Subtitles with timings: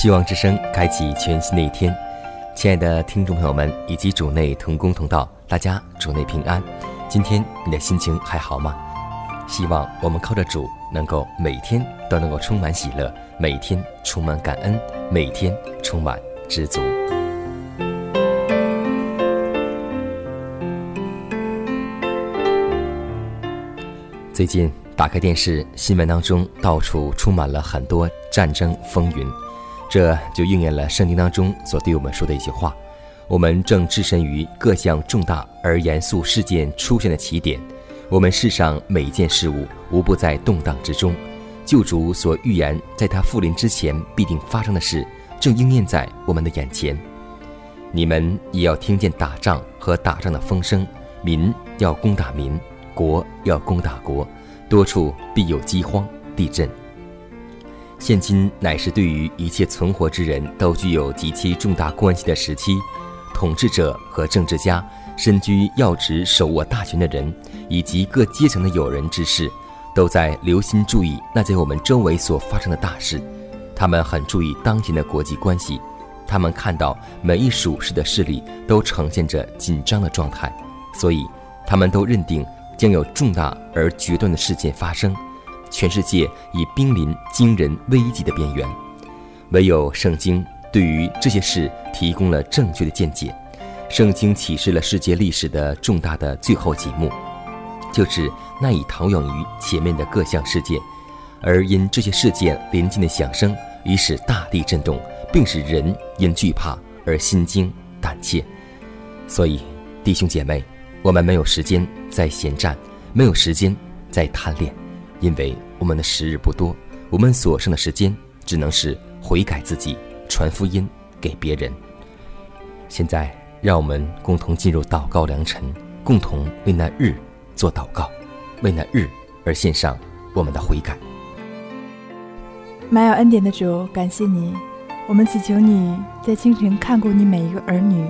[0.00, 1.92] 希望之声开启全新的一天，
[2.54, 6.62] 亲爱的听众朋友们以及主内同工同道，大家主内平安。
[7.08, 8.76] 今天你的心情还好吗？
[9.48, 16.16] 希望我们靠着主，能够每天都能够充满喜乐，每天充满感恩，每天充满
[16.48, 16.80] 知足。
[24.32, 29.26] 最近打开电视，新闻当中到处充满了很多战争风云。
[29.88, 32.76] 这就应验了圣经当中所对我们说的一句话：
[33.26, 37.60] 我们正置身于各项重大而严肃事件出现的起点，
[38.08, 41.14] 我们世上每一件事物无不在动荡之中。
[41.64, 45.06] 救主所预言在他复临之前必定发生的事，
[45.38, 46.98] 正应验在我们的眼前。
[47.92, 50.86] 你们也要听见打仗和打仗的风声，
[51.22, 52.58] 民要攻打民，
[52.94, 54.26] 国要攻打国，
[54.68, 56.68] 多处必有饥荒、地震。
[57.98, 62.72] 现今乃是对于一切存活之人都具有极其重大关系的时期，
[63.34, 64.84] 统治者和政治家、
[65.16, 67.34] 身居要职、手握大权的人，
[67.68, 69.50] 以及各阶层的友人之士，
[69.94, 73.20] 都在留心注意那在我们周围所发生的大事。
[73.74, 75.80] 他们很注意当前的国际关系，
[76.26, 80.52] 他们看到每一属世的势力都呈现着紧张的状态，
[80.94, 81.26] 所以
[81.66, 85.14] 他们都认定将有重大而决断的事件发生。
[85.70, 88.68] 全世界已濒临惊人危机的边缘，
[89.50, 93.34] 唯有圣经对于这些事提供了正确的见解。
[93.88, 97.10] 圣经启示了世界历史的重大的最后几幕，
[97.92, 98.30] 就是
[98.60, 100.78] 那已逃远于前面的各项事件，
[101.40, 105.00] 而因这些事件临近的响声，已使大地震动，
[105.32, 108.44] 并使人因惧怕而心惊胆怯。
[109.26, 109.60] 所以，
[110.04, 110.62] 弟兄姐妹，
[111.00, 112.76] 我们没有时间再闲战，
[113.14, 113.74] 没有时间
[114.10, 114.87] 再贪恋。
[115.20, 116.74] 因为我们的时日不多，
[117.10, 118.14] 我们所剩的时间
[118.44, 119.96] 只能是悔改自己，
[120.28, 120.88] 传福音
[121.20, 121.72] 给别人。
[122.88, 125.62] 现在，让我们共同进入祷告良辰，
[126.04, 127.14] 共同为那日
[127.56, 128.08] 做祷告，
[128.62, 129.08] 为那日
[129.44, 129.98] 而献上
[130.34, 130.96] 我们的悔改。
[132.88, 134.54] 满有恩典的主，感谢你，
[135.08, 138.08] 我们祈求你在清晨看顾你每一个儿女，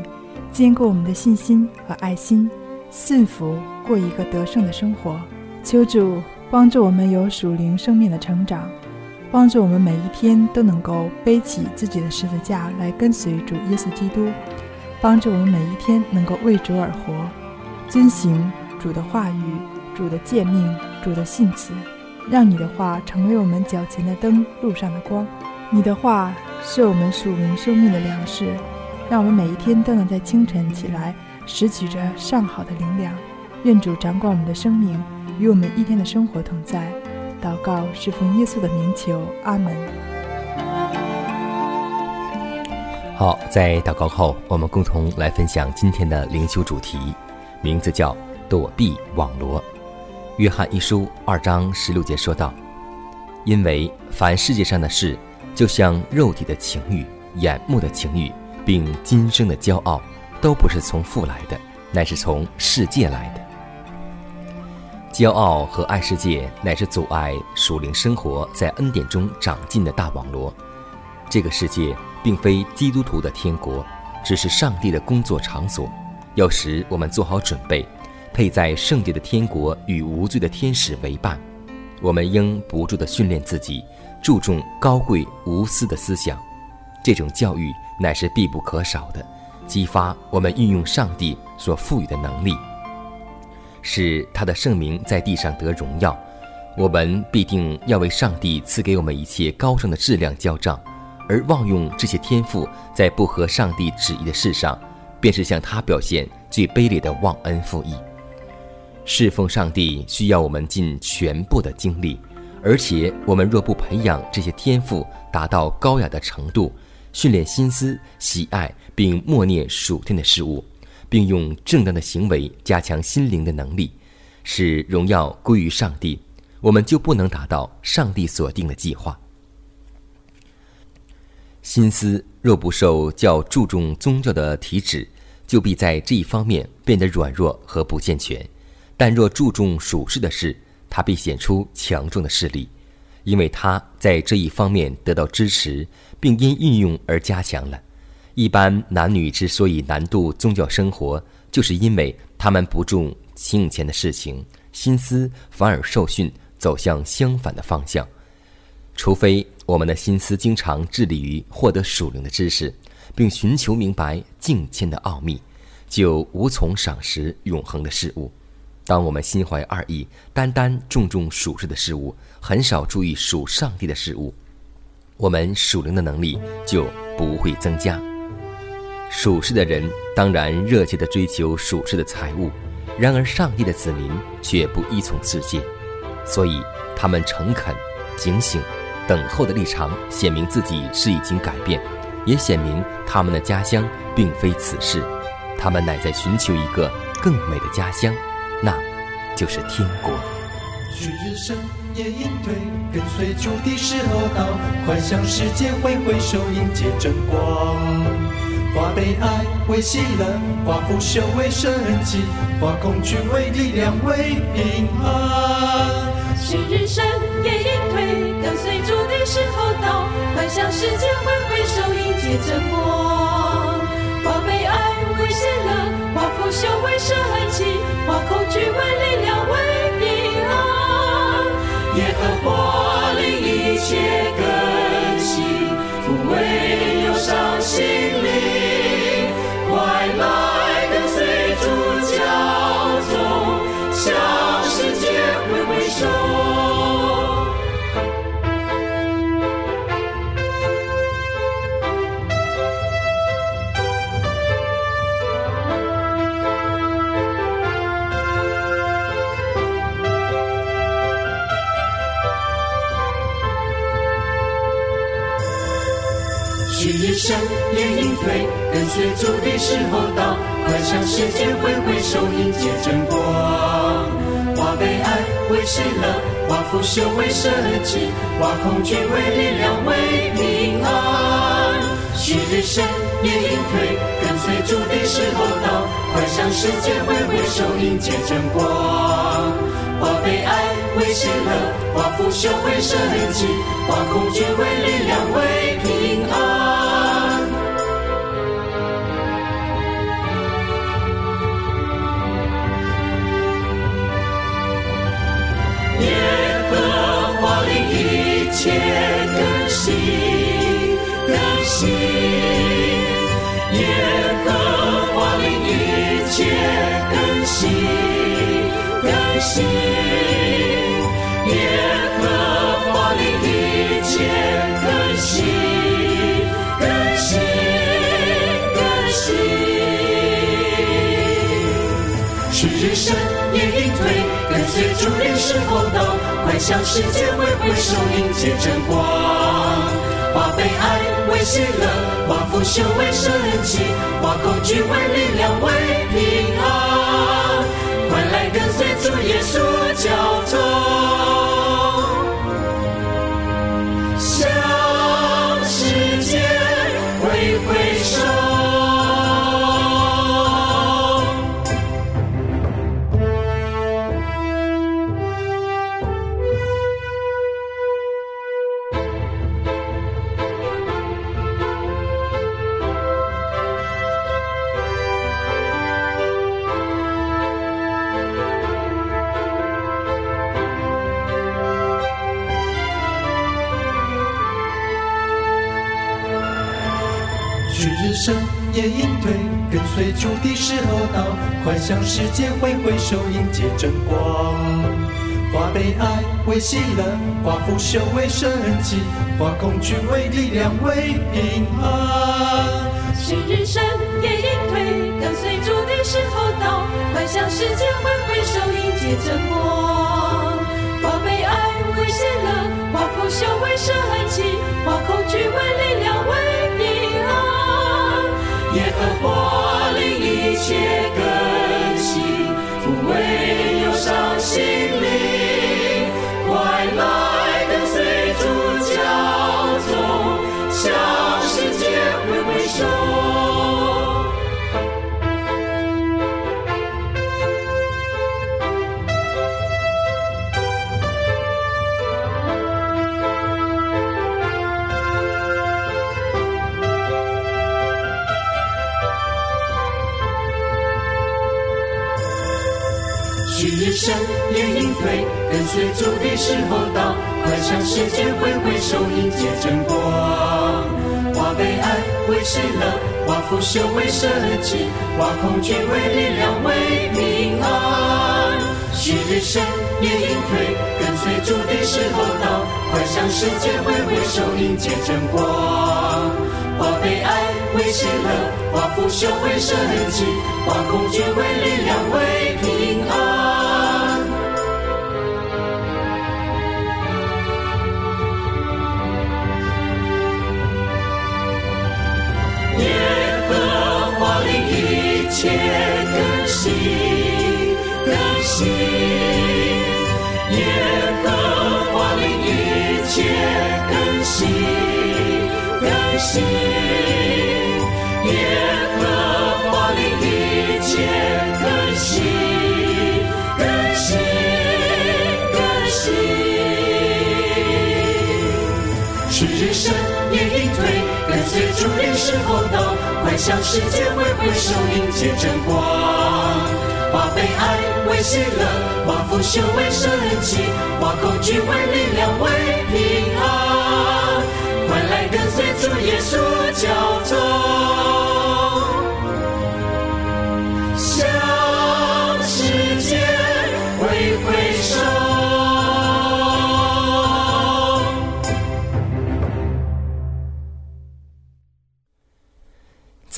[0.52, 2.50] 坚固我们的信心和爱心，
[2.90, 5.18] 幸福过一个得胜的生活。
[5.64, 6.22] 求主。
[6.50, 8.70] 帮助我们有属灵生命的成长，
[9.30, 14.26] 帮助我们每一天都能够背起自己的十字架来跟随主耶稣基督，
[15.02, 17.12] 帮助我们每一天能够为主而活，
[17.86, 19.42] 遵行主的话语、
[19.94, 21.74] 主的诫命、主的信词，
[22.30, 25.26] 让你的话成为我们脚前的灯、路上的光。
[25.70, 26.32] 你的话
[26.62, 28.56] 是我们属灵生命的粮食，
[29.10, 33.12] 让我们每一天都能在清晨起来拾取着上好的灵粮。
[33.64, 34.98] 愿主掌管我们的生命。
[35.38, 36.92] 与我们一天的生活同在，
[37.40, 39.72] 祷告是奉耶稣的名求，阿门。
[43.16, 46.98] 好，在祷告后，我们共同来分享今天的灵修主题，
[47.62, 48.16] 名字叫
[48.48, 49.62] “躲避网罗”。
[50.38, 52.52] 约翰一书二章十六节说道
[53.44, 55.16] ：“因为凡世界上的事，
[55.54, 57.06] 就像肉体的情欲、
[57.36, 58.32] 眼目的情欲，
[58.64, 60.00] 并今生的骄傲，
[60.40, 61.56] 都不是从父来的，
[61.92, 63.40] 乃是从世界来的。”
[65.12, 70.52] 骄傲和爱世界，乃是阻碍属灵生活在恩典中长进的大网罗。
[71.30, 73.84] 这个世界并非基督徒的天国，
[74.24, 75.90] 只是上帝的工作场所。
[76.34, 77.86] 要使我们做好准备，
[78.32, 81.38] 配在圣洁的天国与无罪的天使为伴。
[82.00, 83.82] 我们应不住地训练自己，
[84.22, 86.38] 注重高贵无私的思想。
[87.02, 89.26] 这种教育乃是必不可少的，
[89.66, 92.56] 激发我们运用上帝所赋予的能力，
[93.82, 96.18] 使他的圣名在地上得荣耀。
[96.76, 100.80] 我们必定要为上帝赐给我们一切高尚的质量交账，
[101.28, 104.78] 而妄用这些天赋在不合上帝旨意的事上，
[105.20, 107.94] 便是向他表现最卑劣的忘恩负义。
[109.04, 112.20] 侍奉上帝需要我们尽全部的精力，
[112.62, 116.72] 而且我们若不培养这些天赋达到高雅的程度，
[117.12, 120.62] 训练心思喜爱并默念属天的事物，
[121.08, 123.92] 并用正当的行为加强心灵的能力，
[124.44, 126.18] 使荣耀归于上帝。
[126.60, 129.18] 我们就不能达到上帝所定的计划。
[131.62, 135.06] 心思若不受较注重宗教的体旨，
[135.46, 138.40] 就必在这一方面变得软弱和不健全；
[138.96, 140.56] 但若注重属世的事，
[140.90, 142.68] 它必显出强壮的势力，
[143.22, 145.86] 因为他在这一方面得到支持，
[146.18, 147.80] 并因运用而加强了。
[148.38, 151.20] 一般男女之所以难度宗教生活，
[151.50, 156.32] 就是因为他们不重金钱的事情，心思反而受训。
[156.56, 158.06] 走向相反的方向，
[158.96, 162.72] 除非我们的心思经常致力于获得属灵的知识，
[163.14, 165.40] 并寻求明白境迁的奥秘，
[165.88, 168.30] 就无从赏识永恒的事物。
[168.84, 174.34] 当我们心怀二意，单单注重属世的事物，很少注意属上帝的事物，
[175.16, 176.86] 我们属灵的能力就
[177.16, 178.00] 不会增加。
[179.10, 182.50] 属世的人当然热切地追求属世的财物，
[182.98, 184.10] 然而上帝的子民
[184.42, 185.60] 却不依从世界。
[186.24, 186.62] 所以，
[186.94, 187.74] 他们诚恳、
[188.16, 188.60] 警醒、
[189.06, 191.80] 等候的立场，显明自己是已经改变，
[192.26, 193.82] 也显明他们的家乡
[194.14, 195.02] 并非此世，
[195.58, 196.90] 他们乃在寻求一个
[197.22, 198.14] 更美的家乡，
[198.62, 198.76] 那，
[199.34, 200.12] 就是天国。
[200.94, 201.56] 去日生，
[201.94, 202.54] 夜应对，
[202.92, 204.46] 跟随主的时候到，
[204.84, 207.76] 快向世界挥挥手，迎接真光。
[208.74, 210.24] 化悲哀为喜乐，
[210.64, 211.72] 化腐朽为神
[212.04, 212.22] 奇，
[212.60, 215.06] 化恐惧为力量，为平安。
[216.40, 217.04] 是日升，
[217.42, 217.96] 夜隐退，
[218.40, 222.78] 跟随主的时候到，快向世界挥挥手，迎接真光。
[224.24, 224.74] 化悲哀
[225.20, 225.70] 为喜乐，
[226.14, 227.16] 化腐朽为神
[227.50, 227.64] 奇，
[228.06, 229.54] 化恐惧为力量，为
[229.98, 230.06] 平
[230.46, 230.48] 安。
[231.96, 233.88] 耶和华令一切
[234.38, 234.40] 更
[235.18, 235.34] 新，
[236.04, 236.34] 抚慰
[237.06, 237.84] 忧伤心
[238.22, 238.27] 灵。
[267.18, 267.36] 日升，
[267.74, 273.18] 夜隐退，跟随主的时候到，快向世界挥挥手，迎接真光。
[274.54, 275.18] 化悲哀
[275.50, 276.14] 为喜乐，
[276.48, 277.50] 化腐朽为神
[277.82, 278.06] 奇，
[278.38, 281.74] 化恐惧为力量，为平安。
[282.14, 282.84] 旭日升，
[283.24, 288.64] 夜隐退，跟随主的时候到，快向世界挥挥手，迎接真光。
[289.98, 290.52] 化悲哀
[291.00, 291.50] 为喜乐，
[291.96, 292.96] 化腐朽为神
[293.32, 293.44] 奇，
[293.88, 296.57] 化恐惧为力量，为平安。
[308.60, 309.94] 切更新，
[311.28, 311.32] 更
[311.64, 311.88] 新，
[313.72, 313.86] 耶
[314.44, 314.46] 和
[315.14, 315.64] 华令一
[316.28, 316.36] 切
[317.08, 317.14] 更
[317.46, 317.70] 新，
[319.00, 319.06] 更
[319.40, 319.62] 新，
[321.46, 321.54] 耶
[322.18, 322.22] 和
[322.90, 323.46] 华令一
[324.02, 324.12] 切
[335.08, 336.16] 主的时候到。
[336.44, 338.98] 快向世界挥挥手，迎接真光。
[340.34, 341.00] 化悲哀
[341.30, 341.84] 为喜乐，
[342.26, 343.30] 化腐朽为神
[343.62, 343.80] 奇，
[344.22, 345.66] 化恐惧为力量，为
[346.12, 346.16] 平
[346.58, 346.64] 安。
[348.08, 349.58] 快来跟随主耶稣
[350.02, 351.47] 教宗。
[388.78, 389.32] 升，夜隐退，
[389.72, 394.54] 跟随主的时候到，快向世界挥挥手，迎接真光。
[395.52, 397.02] 化悲哀为喜乐，
[397.42, 398.48] 化腐朽为神
[398.82, 398.98] 奇，
[399.38, 402.86] 化恐惧为力量，为平安。
[403.18, 403.82] 去日升，
[404.22, 409.58] 夜隐退，跟随主的时候到，快向世界挥挥手，迎接真光。
[411.02, 411.52] 化悲哀
[411.98, 412.48] 为喜乐，
[412.92, 413.92] 化腐朽为神
[414.28, 414.42] 奇，
[414.84, 416.57] 化恐惧为力量，为。
[418.74, 419.77] 耶和华。
[463.70, 464.30] 修为神
[464.62, 464.78] 奇，
[465.18, 467.68] 化恐惧为力量，为平安。
[468.94, 469.62] 旭日升，
[470.00, 475.44] 夜隐退，跟随主的时候到，快向世界挥挥手，迎接真光。
[476.78, 477.42] 化悲哀
[477.76, 479.76] 为喜乐，化腐朽为神
[480.12, 480.24] 奇，
[480.64, 483.37] 化恐惧为力量，为平安。
[496.68, 496.76] 新，
[498.04, 498.66] 更新。
[500.50, 500.60] 耶
[501.22, 501.26] 和
[501.92, 502.46] 华令一
[503.08, 503.14] 切
[503.88, 503.92] 更
[504.24, 504.36] 新，
[505.80, 505.84] 更
[506.18, 506.42] 新。
[508.24, 508.30] 耶
[508.98, 509.00] 和
[509.64, 510.22] 华令一
[510.84, 510.90] 切
[511.58, 511.64] 更
[511.96, 512.06] 新，
[513.56, 513.60] 更
[513.94, 514.06] 新，
[515.52, 515.56] 更
[515.88, 515.96] 新。
[519.30, 519.94] 去日升，
[520.32, 520.68] 夜隐
[521.28, 525.76] 跟随主的时候到，快向世界挥挥手，迎接真光。
[527.12, 527.78] 化悲哀
[528.10, 528.62] 为喜乐，
[529.06, 530.10] 化腐朽为神
[530.42, 530.64] 奇，
[531.00, 532.50] 化恐惧为力量，为
[532.90, 532.96] 平
[533.38, 533.42] 安。
[534.88, 536.32] 快来跟随主耶稣
[536.72, 536.86] 教
[537.24, 537.38] 宗，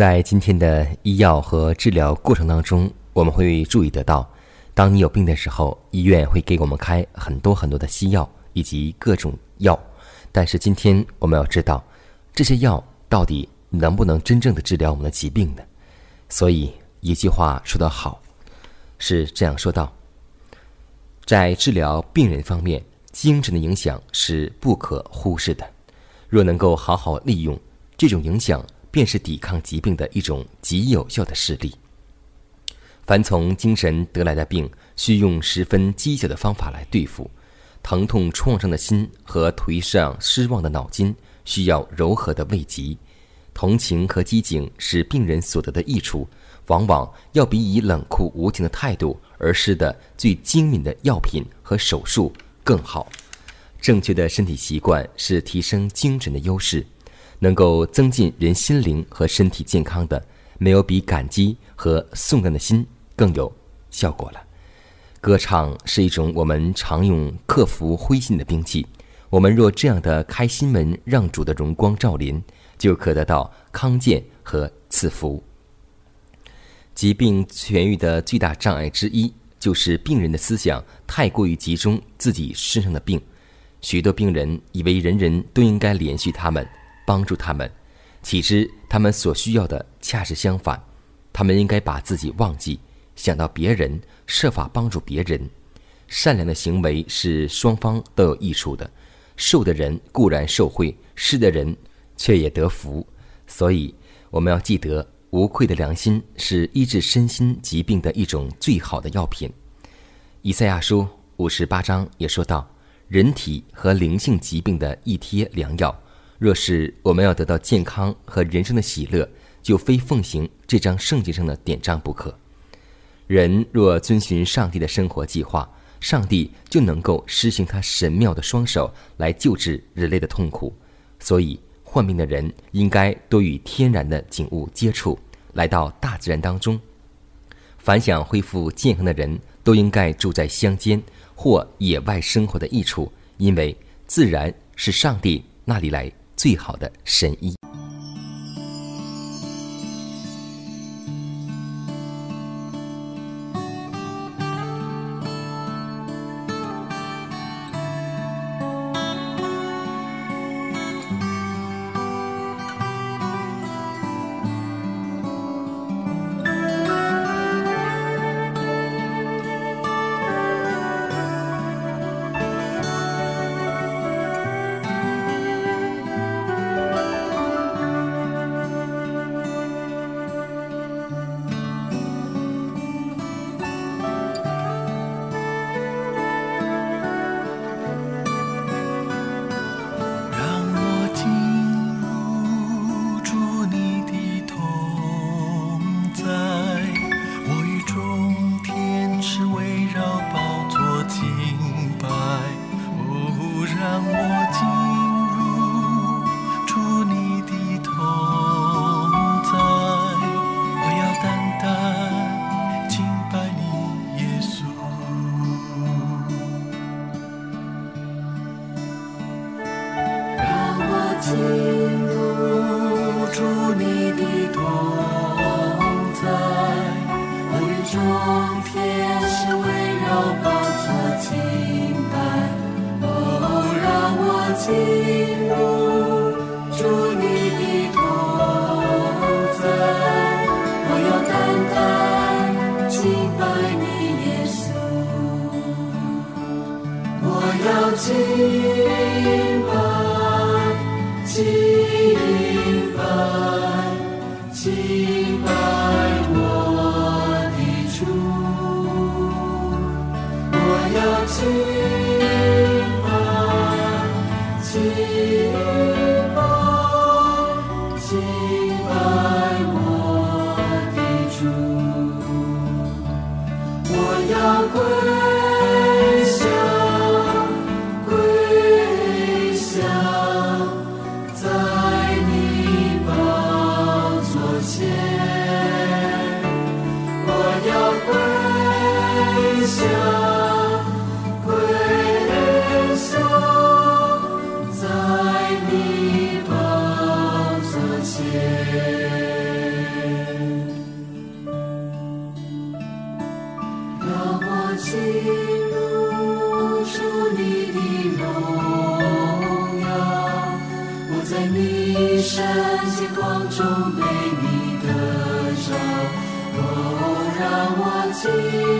[0.00, 4.26] 在今天的医药和治疗过程当中，我们会注意得到，
[4.72, 9.78] 当你有病的时候，医院会给我们开很多很多的西药以及各种药。
[10.32, 11.84] 但是今天我们要知道，
[12.32, 15.62] 这些药到底能不能真正的治疗我们的疾病呢？
[16.30, 18.22] 所以一句话说得好，
[18.98, 19.92] 是这样说道：
[21.26, 25.70] 在治疗病人方面，精神的影响是不可忽视的。
[26.26, 27.60] 若能够好好利用
[27.98, 31.74] 这种影响，便是抵抗疾病的一种极有效的势力。
[33.06, 37.30] 凡从精神得来的病，需用十分机巧的方法来对付。
[37.82, 42.96] 疼痛创伤的心和颓丧失望的脑筋，需要柔和的慰藉。
[43.54, 46.28] 同情和机警使病人所得的益处，
[46.66, 52.32] 往往要比以冷酷无情的态度而施的最精敏的药品和手术
[52.62, 53.10] 更好。
[53.80, 56.86] 正确的身体习惯是提升精神的优势。
[57.40, 60.24] 能够增进人心灵和身体健康的，
[60.58, 63.52] 没有比感激和颂赞的心更有
[63.90, 64.40] 效果了。
[65.20, 68.86] 歌唱是一种我们常用克服灰心的兵器。
[69.28, 72.42] 我们若这样的开心门，让主的荣光照临，
[72.78, 75.42] 就可得到康健和赐福。
[76.94, 83.20] 疾病痊愈的最大障碍之一，就是病人的思想太过于集中自己身上的病。
[83.80, 86.66] 许多病人以为人人都应该怜恤他们。
[87.10, 87.68] 帮助他们，
[88.22, 90.80] 岂知他们所需要的恰是相反。
[91.32, 92.78] 他们应该把自己忘记，
[93.16, 95.50] 想到别人，设法帮助别人。
[96.06, 98.88] 善良的行为是双方都有益处的，
[99.36, 101.76] 受的人固然受惠，施的人
[102.16, 103.04] 却也得福。
[103.44, 103.92] 所以，
[104.30, 109.52] 我们要记得，无愧的良心是医治身心疾病的一种最好的药品。
[110.42, 111.04] 以赛亚书
[111.38, 112.64] 五十八章也说到，
[113.08, 115.99] 人体和灵性疾病的一贴良药。
[116.40, 119.28] 若是我们要得到健康和人生的喜乐
[119.62, 122.34] 就非奉行这张圣经上的典章不可。
[123.26, 125.70] 人若遵循上帝的生活计划
[126.00, 130.74] 上帝就能够施行他神妙的双手来救治人类的痛苦。
[131.18, 135.18] 所以患病的人应该多与天然的景物接触
[135.52, 136.80] 来到大自然当中。
[137.76, 141.02] 凡想恢复健康的人都应该住在乡间
[141.34, 147.59] 或野外生活的益处因为自然是上帝那里来最好的神医。
[247.96, 249.74] 金银盆，
[251.24, 251.80] 金。
[304.00, 304.08] 让
[304.42, 304.88] 我进
[305.70, 305.76] 入
[307.32, 307.40] 你
[307.72, 307.78] 的
[308.18, 308.20] 荣
[309.80, 309.88] 耀
[311.10, 311.56] 我在你
[312.20, 312.36] 圣
[313.14, 313.18] 光
[313.48, 313.58] 中
[313.96, 313.98] 被
[314.42, 314.44] 你
[314.82, 314.86] 得
[315.64, 315.68] 着
[316.58, 316.60] 哦
[317.38, 317.42] 让
[317.78, 318.79] 我进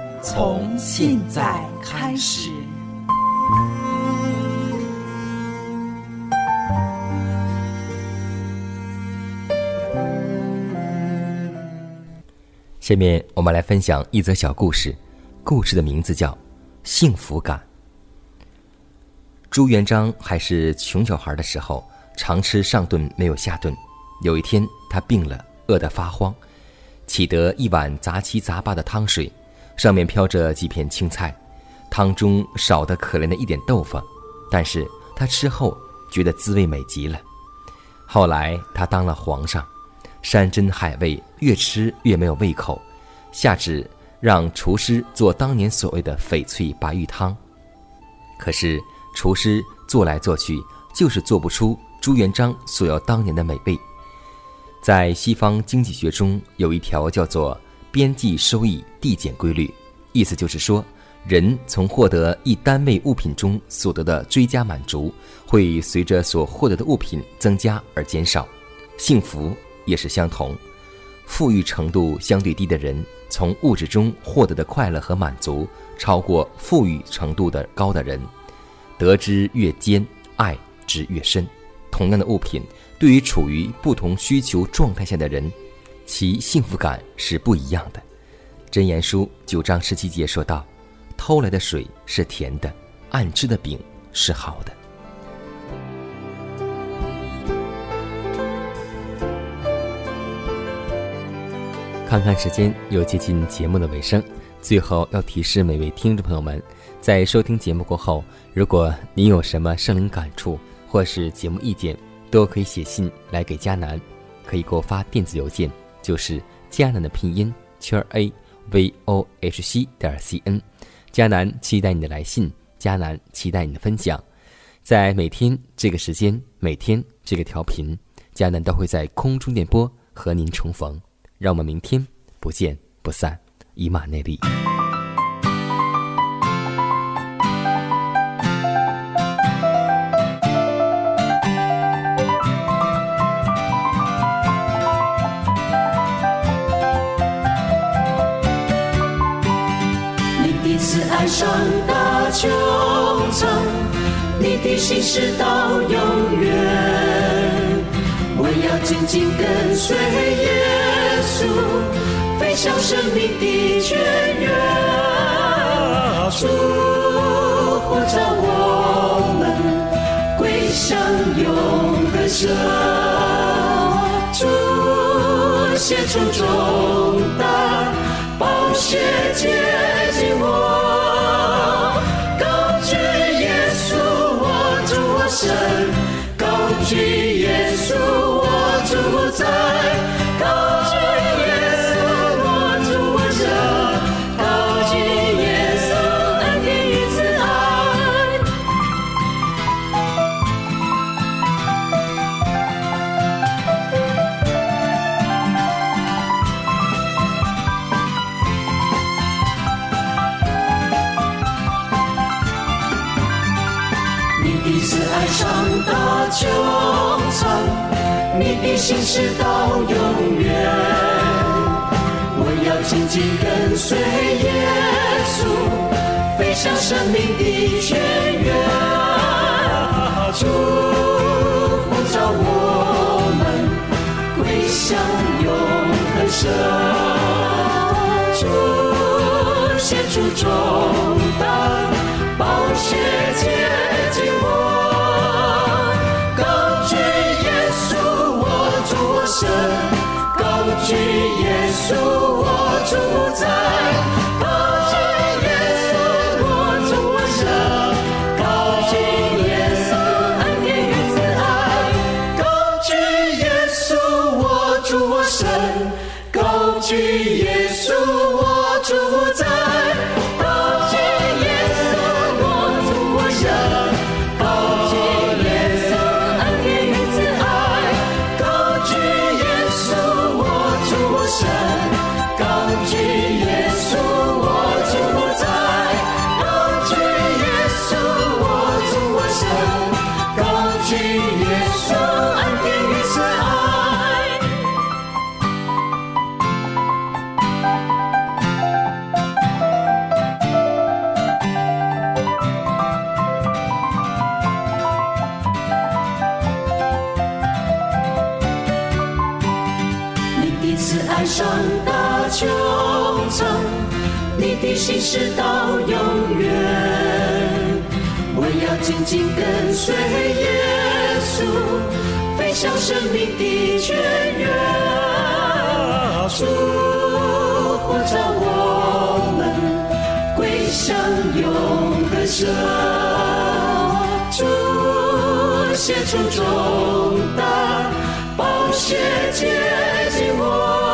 [0.23, 2.51] 从现在开始。
[12.79, 14.95] 下面我们来分享一则小故事，
[15.43, 16.31] 故事的名字叫
[16.83, 17.57] 《幸福感》。
[19.49, 21.83] 朱元璋还是穷小孩的时候，
[22.15, 23.75] 常吃上顿没有下顿。
[24.23, 26.33] 有一天，他病了，饿得发慌，
[27.07, 29.31] 沏得一碗杂七杂八的汤水，
[29.81, 31.35] 上面飘着几片青菜，
[31.89, 33.99] 汤中少得可怜的一点豆腐，
[34.51, 35.75] 但是他吃后
[36.11, 37.19] 觉得滋味美极了。
[38.05, 39.65] 后来他当了皇上。
[40.21, 42.79] 山珍海味越吃越没有胃口，
[43.31, 43.89] 下旨
[44.19, 47.35] 让厨师做当年所谓的翡翠白玉汤。
[48.37, 48.79] 可是
[49.15, 50.61] 厨师做来做去，
[50.93, 53.75] 就是做不出朱元璋所要当年的美味。
[54.83, 57.59] 在西方经济学中，有一条叫做
[57.91, 59.71] 边际收益递减规律，
[60.13, 60.83] 意思就是说，
[61.27, 65.13] 人从获得一单位物品中所得的追加满足，
[65.45, 68.47] 会随着所获得的物品增加而减少。
[68.97, 69.55] 幸福。
[69.85, 70.55] 也是相同，
[71.25, 78.21] 富裕程度相对低的人，从物质中获得的快乐和满足，超过富裕程度的高的人。
[78.99, 81.45] 得之越坚，爱之越深。
[81.89, 82.61] 同样的物品，
[82.99, 85.51] 对于处于不同需求状态下的人，
[86.11, 88.01] 其幸福感是不一样的。
[88.69, 90.65] 真言书九章十七节说道
[91.15, 92.69] ：“偷来的水是甜的，
[93.11, 93.79] 暗吃的饼
[94.11, 94.73] 是好的。”
[102.05, 104.21] 看看时间，又接近节目的尾声。
[104.61, 106.61] 最后要提示每位听众朋友们，
[106.99, 108.21] 在收听节目过后，
[108.53, 111.97] 如果您有什么生灵感触或是节目意见，
[112.29, 113.97] 都可以写信来给佳楠，
[114.45, 115.71] 可以给我发电子邮件，
[116.01, 118.31] 就是迦南的拼音圈 a
[118.69, 120.61] v o h c 点 c n。
[121.11, 124.21] 迦南期待你的来信，迦南期待你的分享。
[124.81, 127.97] 在每天这个时间，每天这个调频，
[128.33, 130.99] 迦南都会在空中电波和您重逢。
[131.37, 132.05] 让我们明天
[132.39, 133.39] 不见不散，
[133.75, 134.39] 以马内利。
[155.13, 155.91] 直到永
[156.39, 156.55] 远，
[158.37, 160.47] 我要紧紧跟随耶
[161.21, 161.35] 稣。
[162.39, 163.99] 飞向生命的泉
[164.39, 164.49] 源，
[166.39, 166.47] 主
[167.89, 169.43] 呼召我们
[170.37, 170.95] 归向
[171.43, 171.45] 永
[172.13, 172.55] 恒神，
[174.31, 174.47] 主
[175.75, 176.39] 写出重
[177.37, 177.43] 担，
[178.39, 178.97] 宝血
[179.35, 179.60] 洁
[219.13, 219.43] 直到
[219.75, 220.55] 永远，
[222.37, 224.47] 我要紧紧跟随耶
[225.27, 225.37] 稣，
[226.39, 227.43] 飞向生命的
[227.81, 227.99] 泉
[228.41, 228.47] 源。
[230.39, 230.47] 主
[231.89, 232.47] 呼召我
[233.35, 233.39] 们
[234.37, 234.79] 归向
[235.43, 235.51] 永
[236.15, 236.39] 恒神，
[238.39, 238.41] 主
[239.77, 240.47] 献出重
[241.37, 241.43] 担，
[242.37, 242.95] 宝血
[252.91, 252.97] 住
[253.35, 253.47] 在；
[314.81, 315.43] 心事到
[315.79, 316.49] 永远。
[318.35, 320.43] 我要紧紧跟随耶
[321.21, 321.45] 稣，
[322.35, 323.95] 飞向生命的泉
[324.39, 324.49] 源。
[326.35, 326.45] 主
[327.85, 329.39] 呼召我们
[330.35, 330.97] 归向
[331.39, 331.45] 永
[332.09, 332.49] 恒神，
[334.31, 334.41] 主
[335.75, 336.41] 写出重
[337.37, 337.39] 担，
[338.35, 338.41] 宝
[338.71, 338.97] 血
[339.31, 339.45] 洁
[340.17, 340.90] 净我，